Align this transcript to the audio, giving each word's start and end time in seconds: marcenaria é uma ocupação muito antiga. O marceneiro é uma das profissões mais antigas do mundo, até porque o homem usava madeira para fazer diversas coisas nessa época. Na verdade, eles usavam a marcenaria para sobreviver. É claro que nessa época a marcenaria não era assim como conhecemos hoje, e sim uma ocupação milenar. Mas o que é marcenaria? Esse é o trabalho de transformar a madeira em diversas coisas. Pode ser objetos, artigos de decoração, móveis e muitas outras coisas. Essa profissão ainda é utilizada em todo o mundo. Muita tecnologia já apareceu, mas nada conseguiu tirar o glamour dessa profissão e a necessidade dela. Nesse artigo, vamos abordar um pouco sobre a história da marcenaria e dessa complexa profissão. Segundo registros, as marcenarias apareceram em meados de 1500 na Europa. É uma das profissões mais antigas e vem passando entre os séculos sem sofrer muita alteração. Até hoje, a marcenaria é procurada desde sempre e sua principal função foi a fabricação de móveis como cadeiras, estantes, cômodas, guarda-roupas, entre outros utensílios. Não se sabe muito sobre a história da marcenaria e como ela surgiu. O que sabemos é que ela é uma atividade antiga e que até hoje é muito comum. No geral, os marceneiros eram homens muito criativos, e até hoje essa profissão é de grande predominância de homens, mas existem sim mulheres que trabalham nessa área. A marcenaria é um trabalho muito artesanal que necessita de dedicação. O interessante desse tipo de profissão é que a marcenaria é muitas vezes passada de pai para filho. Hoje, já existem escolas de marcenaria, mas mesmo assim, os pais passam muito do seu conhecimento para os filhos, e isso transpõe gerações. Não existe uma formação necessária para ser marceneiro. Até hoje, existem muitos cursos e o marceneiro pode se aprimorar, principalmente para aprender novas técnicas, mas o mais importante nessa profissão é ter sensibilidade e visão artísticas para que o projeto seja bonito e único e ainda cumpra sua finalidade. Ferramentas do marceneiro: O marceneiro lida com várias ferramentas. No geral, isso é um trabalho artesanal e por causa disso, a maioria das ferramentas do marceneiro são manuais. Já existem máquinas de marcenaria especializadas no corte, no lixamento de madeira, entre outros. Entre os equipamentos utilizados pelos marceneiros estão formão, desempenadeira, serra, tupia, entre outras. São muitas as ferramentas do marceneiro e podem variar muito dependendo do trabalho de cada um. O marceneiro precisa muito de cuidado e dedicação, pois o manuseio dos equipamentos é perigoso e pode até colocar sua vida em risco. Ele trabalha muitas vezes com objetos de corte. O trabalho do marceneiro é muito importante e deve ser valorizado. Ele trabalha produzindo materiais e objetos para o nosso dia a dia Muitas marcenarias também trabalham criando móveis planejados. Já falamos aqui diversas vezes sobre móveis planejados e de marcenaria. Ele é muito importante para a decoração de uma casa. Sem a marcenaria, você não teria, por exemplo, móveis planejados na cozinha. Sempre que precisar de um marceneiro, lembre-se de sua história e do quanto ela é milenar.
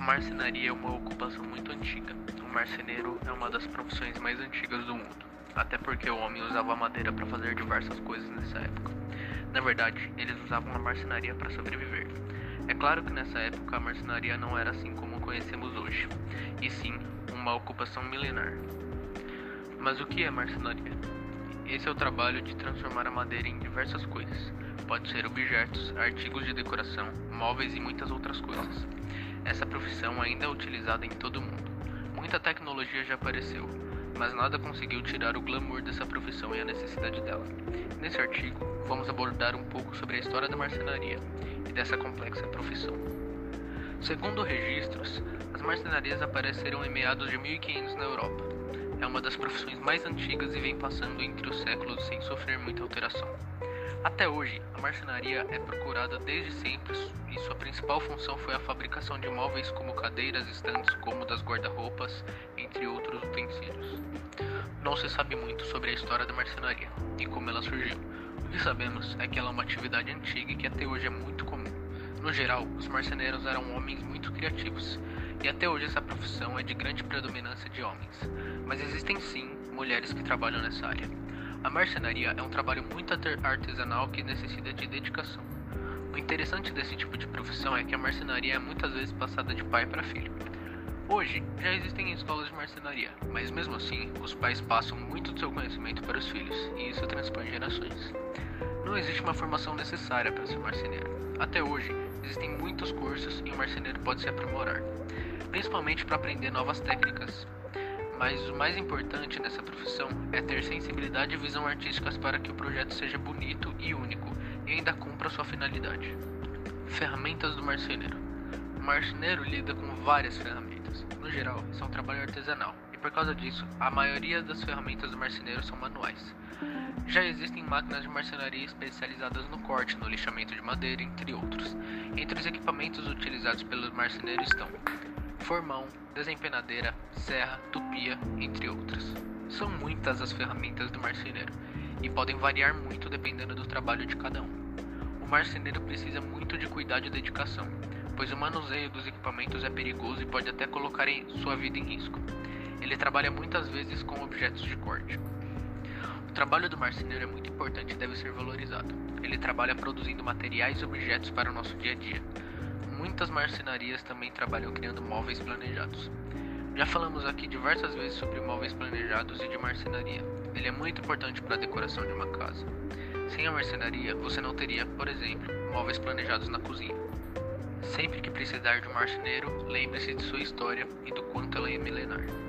marcenaria 0.00 0.68
é 0.68 0.72
uma 0.72 0.96
ocupação 0.96 1.42
muito 1.44 1.72
antiga. 1.72 2.14
O 2.42 2.48
marceneiro 2.52 3.18
é 3.26 3.32
uma 3.32 3.50
das 3.50 3.66
profissões 3.66 4.18
mais 4.18 4.38
antigas 4.40 4.84
do 4.84 4.94
mundo, 4.94 5.26
até 5.54 5.76
porque 5.76 6.08
o 6.08 6.18
homem 6.18 6.42
usava 6.42 6.76
madeira 6.76 7.12
para 7.12 7.26
fazer 7.26 7.54
diversas 7.54 7.98
coisas 8.00 8.28
nessa 8.30 8.58
época. 8.58 8.92
Na 9.52 9.60
verdade, 9.60 10.12
eles 10.16 10.36
usavam 10.44 10.74
a 10.74 10.78
marcenaria 10.78 11.34
para 11.34 11.50
sobreviver. 11.50 12.06
É 12.68 12.74
claro 12.74 13.02
que 13.02 13.12
nessa 13.12 13.38
época 13.38 13.76
a 13.76 13.80
marcenaria 13.80 14.36
não 14.36 14.58
era 14.58 14.70
assim 14.70 14.94
como 14.94 15.20
conhecemos 15.20 15.74
hoje, 15.76 16.08
e 16.62 16.70
sim 16.70 16.98
uma 17.32 17.54
ocupação 17.54 18.02
milenar. 18.04 18.52
Mas 19.78 20.00
o 20.00 20.06
que 20.06 20.22
é 20.22 20.30
marcenaria? 20.30 20.92
Esse 21.66 21.88
é 21.88 21.90
o 21.90 21.94
trabalho 21.94 22.40
de 22.42 22.54
transformar 22.56 23.06
a 23.06 23.10
madeira 23.10 23.48
em 23.48 23.58
diversas 23.58 24.04
coisas. 24.06 24.52
Pode 24.86 25.10
ser 25.10 25.26
objetos, 25.26 25.94
artigos 25.96 26.44
de 26.44 26.54
decoração, 26.54 27.12
móveis 27.30 27.74
e 27.74 27.80
muitas 27.80 28.10
outras 28.10 28.40
coisas. 28.40 28.67
Essa 29.48 29.64
profissão 29.64 30.20
ainda 30.20 30.44
é 30.44 30.48
utilizada 30.48 31.06
em 31.06 31.08
todo 31.08 31.36
o 31.36 31.40
mundo. 31.40 31.72
Muita 32.14 32.38
tecnologia 32.38 33.02
já 33.02 33.14
apareceu, 33.14 33.66
mas 34.14 34.34
nada 34.34 34.58
conseguiu 34.58 35.00
tirar 35.00 35.38
o 35.38 35.40
glamour 35.40 35.80
dessa 35.80 36.04
profissão 36.04 36.54
e 36.54 36.60
a 36.60 36.66
necessidade 36.66 37.18
dela. 37.22 37.46
Nesse 37.98 38.20
artigo, 38.20 38.60
vamos 38.86 39.08
abordar 39.08 39.56
um 39.56 39.64
pouco 39.64 39.96
sobre 39.96 40.16
a 40.16 40.18
história 40.18 40.50
da 40.50 40.56
marcenaria 40.56 41.18
e 41.66 41.72
dessa 41.72 41.96
complexa 41.96 42.46
profissão. 42.48 42.94
Segundo 44.02 44.42
registros, 44.42 45.22
as 45.54 45.62
marcenarias 45.62 46.20
apareceram 46.20 46.84
em 46.84 46.90
meados 46.90 47.30
de 47.30 47.38
1500 47.38 47.94
na 47.94 48.04
Europa. 48.04 48.44
É 49.00 49.06
uma 49.06 49.22
das 49.22 49.34
profissões 49.34 49.78
mais 49.78 50.04
antigas 50.04 50.54
e 50.54 50.60
vem 50.60 50.76
passando 50.76 51.22
entre 51.22 51.48
os 51.48 51.58
séculos 51.60 52.04
sem 52.04 52.20
sofrer 52.20 52.58
muita 52.58 52.82
alteração. 52.82 53.26
Até 54.04 54.28
hoje, 54.28 54.62
a 54.74 54.80
marcenaria 54.80 55.44
é 55.50 55.58
procurada 55.58 56.18
desde 56.20 56.52
sempre 56.52 56.96
e 57.30 57.40
sua 57.40 57.54
principal 57.56 58.00
função 58.00 58.38
foi 58.38 58.54
a 58.54 58.60
fabricação 58.60 59.18
de 59.18 59.28
móveis 59.28 59.70
como 59.72 59.92
cadeiras, 59.92 60.48
estantes, 60.48 60.94
cômodas, 60.96 61.42
guarda-roupas, 61.42 62.24
entre 62.56 62.86
outros 62.86 63.20
utensílios. 63.22 64.00
Não 64.84 64.96
se 64.96 65.08
sabe 65.08 65.34
muito 65.34 65.64
sobre 65.66 65.90
a 65.90 65.94
história 65.94 66.24
da 66.24 66.32
marcenaria 66.32 66.88
e 67.18 67.26
como 67.26 67.50
ela 67.50 67.60
surgiu. 67.60 67.98
O 68.44 68.48
que 68.50 68.60
sabemos 68.62 69.16
é 69.18 69.26
que 69.26 69.38
ela 69.38 69.48
é 69.48 69.52
uma 69.52 69.64
atividade 69.64 70.12
antiga 70.12 70.52
e 70.52 70.56
que 70.56 70.66
até 70.68 70.86
hoje 70.86 71.06
é 71.06 71.10
muito 71.10 71.44
comum. 71.44 71.64
No 72.22 72.32
geral, 72.32 72.64
os 72.76 72.86
marceneiros 72.86 73.46
eram 73.46 73.76
homens 73.76 74.02
muito 74.02 74.32
criativos, 74.32 74.98
e 75.42 75.48
até 75.48 75.68
hoje 75.68 75.86
essa 75.86 76.00
profissão 76.00 76.58
é 76.58 76.62
de 76.62 76.74
grande 76.74 77.02
predominância 77.04 77.68
de 77.70 77.82
homens, 77.82 78.18
mas 78.64 78.80
existem 78.80 79.20
sim 79.20 79.56
mulheres 79.72 80.12
que 80.12 80.22
trabalham 80.22 80.62
nessa 80.62 80.86
área. 80.86 81.08
A 81.64 81.70
marcenaria 81.70 82.32
é 82.36 82.42
um 82.42 82.48
trabalho 82.48 82.84
muito 82.84 83.12
artesanal 83.42 84.08
que 84.08 84.22
necessita 84.22 84.72
de 84.72 84.86
dedicação. 84.86 85.42
O 86.12 86.16
interessante 86.16 86.72
desse 86.72 86.94
tipo 86.94 87.18
de 87.18 87.26
profissão 87.26 87.76
é 87.76 87.82
que 87.82 87.94
a 87.94 87.98
marcenaria 87.98 88.54
é 88.54 88.58
muitas 88.58 88.92
vezes 88.92 89.12
passada 89.12 89.52
de 89.52 89.64
pai 89.64 89.84
para 89.84 90.04
filho. 90.04 90.32
Hoje, 91.08 91.42
já 91.60 91.72
existem 91.72 92.12
escolas 92.12 92.48
de 92.48 92.54
marcenaria, 92.54 93.10
mas 93.32 93.50
mesmo 93.50 93.74
assim, 93.74 94.12
os 94.20 94.34
pais 94.34 94.60
passam 94.60 94.96
muito 94.96 95.32
do 95.32 95.40
seu 95.40 95.50
conhecimento 95.50 96.00
para 96.02 96.18
os 96.18 96.28
filhos, 96.28 96.56
e 96.76 96.90
isso 96.90 97.04
transpõe 97.06 97.50
gerações. 97.50 98.14
Não 98.84 98.96
existe 98.96 99.20
uma 99.20 99.34
formação 99.34 99.74
necessária 99.74 100.30
para 100.30 100.46
ser 100.46 100.58
marceneiro. 100.58 101.10
Até 101.40 101.62
hoje, 101.62 101.92
existem 102.22 102.56
muitos 102.56 102.92
cursos 102.92 103.42
e 103.44 103.50
o 103.50 103.56
marceneiro 103.56 103.98
pode 104.00 104.20
se 104.20 104.28
aprimorar, 104.28 104.80
principalmente 105.50 106.06
para 106.06 106.16
aprender 106.16 106.52
novas 106.52 106.78
técnicas, 106.80 107.46
mas 108.18 108.48
o 108.48 108.56
mais 108.56 108.76
importante 108.76 109.40
nessa 109.40 109.62
profissão 109.62 110.08
é 110.32 110.42
ter 110.42 110.64
sensibilidade 110.64 111.34
e 111.34 111.38
visão 111.38 111.66
artísticas 111.66 112.16
para 112.16 112.38
que 112.38 112.50
o 112.50 112.54
projeto 112.54 112.92
seja 112.92 113.16
bonito 113.16 113.72
e 113.78 113.94
único 113.94 114.36
e 114.66 114.72
ainda 114.72 114.92
cumpra 114.92 115.30
sua 115.30 115.44
finalidade. 115.44 116.16
Ferramentas 116.88 117.54
do 117.54 117.62
marceneiro: 117.62 118.18
O 118.76 118.82
marceneiro 118.82 119.44
lida 119.44 119.74
com 119.74 119.94
várias 120.04 120.36
ferramentas. 120.36 121.06
No 121.20 121.30
geral, 121.30 121.62
isso 121.70 121.82
é 121.82 121.86
um 121.86 121.90
trabalho 121.90 122.22
artesanal 122.22 122.74
e 122.92 122.98
por 122.98 123.12
causa 123.12 123.34
disso, 123.34 123.64
a 123.78 123.90
maioria 123.90 124.42
das 124.42 124.62
ferramentas 124.64 125.10
do 125.10 125.16
marceneiro 125.16 125.62
são 125.62 125.76
manuais. 125.76 126.34
Já 127.06 127.24
existem 127.24 127.62
máquinas 127.62 128.02
de 128.02 128.08
marcenaria 128.08 128.64
especializadas 128.64 129.48
no 129.48 129.58
corte, 129.60 129.96
no 129.96 130.08
lixamento 130.08 130.52
de 130.54 130.60
madeira, 130.60 131.02
entre 131.02 131.32
outros. 131.32 131.76
Entre 132.16 132.38
os 132.38 132.44
equipamentos 132.44 133.06
utilizados 133.06 133.62
pelos 133.62 133.90
marceneiros 133.92 134.48
estão 134.48 134.68
formão, 135.48 135.86
desempenadeira, 136.14 136.94
serra, 137.12 137.58
tupia, 137.72 138.18
entre 138.38 138.68
outras. 138.68 139.02
São 139.48 139.66
muitas 139.66 140.20
as 140.20 140.30
ferramentas 140.30 140.90
do 140.90 141.00
marceneiro 141.00 141.50
e 142.02 142.10
podem 142.10 142.36
variar 142.36 142.74
muito 142.74 143.08
dependendo 143.08 143.54
do 143.54 143.64
trabalho 143.64 144.04
de 144.04 144.14
cada 144.14 144.42
um. 144.42 144.50
O 145.22 145.26
marceneiro 145.26 145.80
precisa 145.80 146.20
muito 146.20 146.58
de 146.58 146.66
cuidado 146.66 147.06
e 147.06 147.10
dedicação, 147.10 147.66
pois 148.14 148.30
o 148.30 148.36
manuseio 148.36 148.90
dos 148.90 149.06
equipamentos 149.06 149.64
é 149.64 149.70
perigoso 149.70 150.20
e 150.20 150.26
pode 150.26 150.50
até 150.50 150.66
colocar 150.66 151.06
sua 151.42 151.56
vida 151.56 151.78
em 151.78 151.84
risco. 151.84 152.20
Ele 152.82 152.98
trabalha 152.98 153.30
muitas 153.30 153.70
vezes 153.70 154.02
com 154.02 154.22
objetos 154.22 154.60
de 154.60 154.76
corte. 154.76 155.18
O 156.28 156.32
trabalho 156.34 156.68
do 156.68 156.76
marceneiro 156.76 157.24
é 157.24 157.26
muito 157.26 157.48
importante 157.48 157.94
e 157.94 157.96
deve 157.96 158.16
ser 158.16 158.32
valorizado. 158.32 158.94
Ele 159.22 159.38
trabalha 159.38 159.74
produzindo 159.74 160.22
materiais 160.22 160.82
e 160.82 160.84
objetos 160.84 161.30
para 161.30 161.50
o 161.50 161.54
nosso 161.54 161.74
dia 161.76 161.92
a 161.92 161.94
dia 161.94 162.22
Muitas 162.96 163.30
marcenarias 163.30 164.02
também 164.02 164.30
trabalham 164.30 164.72
criando 164.72 165.02
móveis 165.02 165.38
planejados. 165.38 166.10
Já 166.74 166.86
falamos 166.86 167.24
aqui 167.24 167.46
diversas 167.46 167.94
vezes 167.94 168.18
sobre 168.18 168.40
móveis 168.40 168.72
planejados 168.72 169.40
e 169.40 169.48
de 169.48 169.58
marcenaria. 169.58 170.22
Ele 170.54 170.68
é 170.68 170.70
muito 170.70 171.00
importante 171.00 171.42
para 171.42 171.56
a 171.56 171.58
decoração 171.58 172.06
de 172.06 172.12
uma 172.12 172.26
casa. 172.28 172.64
Sem 173.28 173.46
a 173.46 173.52
marcenaria, 173.52 174.14
você 174.14 174.40
não 174.40 174.54
teria, 174.54 174.86
por 174.86 175.08
exemplo, 175.08 175.52
móveis 175.72 175.98
planejados 175.98 176.48
na 176.48 176.58
cozinha. 176.58 176.94
Sempre 177.82 178.20
que 178.20 178.30
precisar 178.30 178.80
de 178.80 178.88
um 178.88 178.94
marceneiro, 178.94 179.66
lembre-se 179.68 180.14
de 180.14 180.22
sua 180.22 180.40
história 180.40 180.86
e 181.04 181.12
do 181.12 181.22
quanto 181.24 181.58
ela 181.58 181.70
é 181.70 181.78
milenar. 181.78 182.47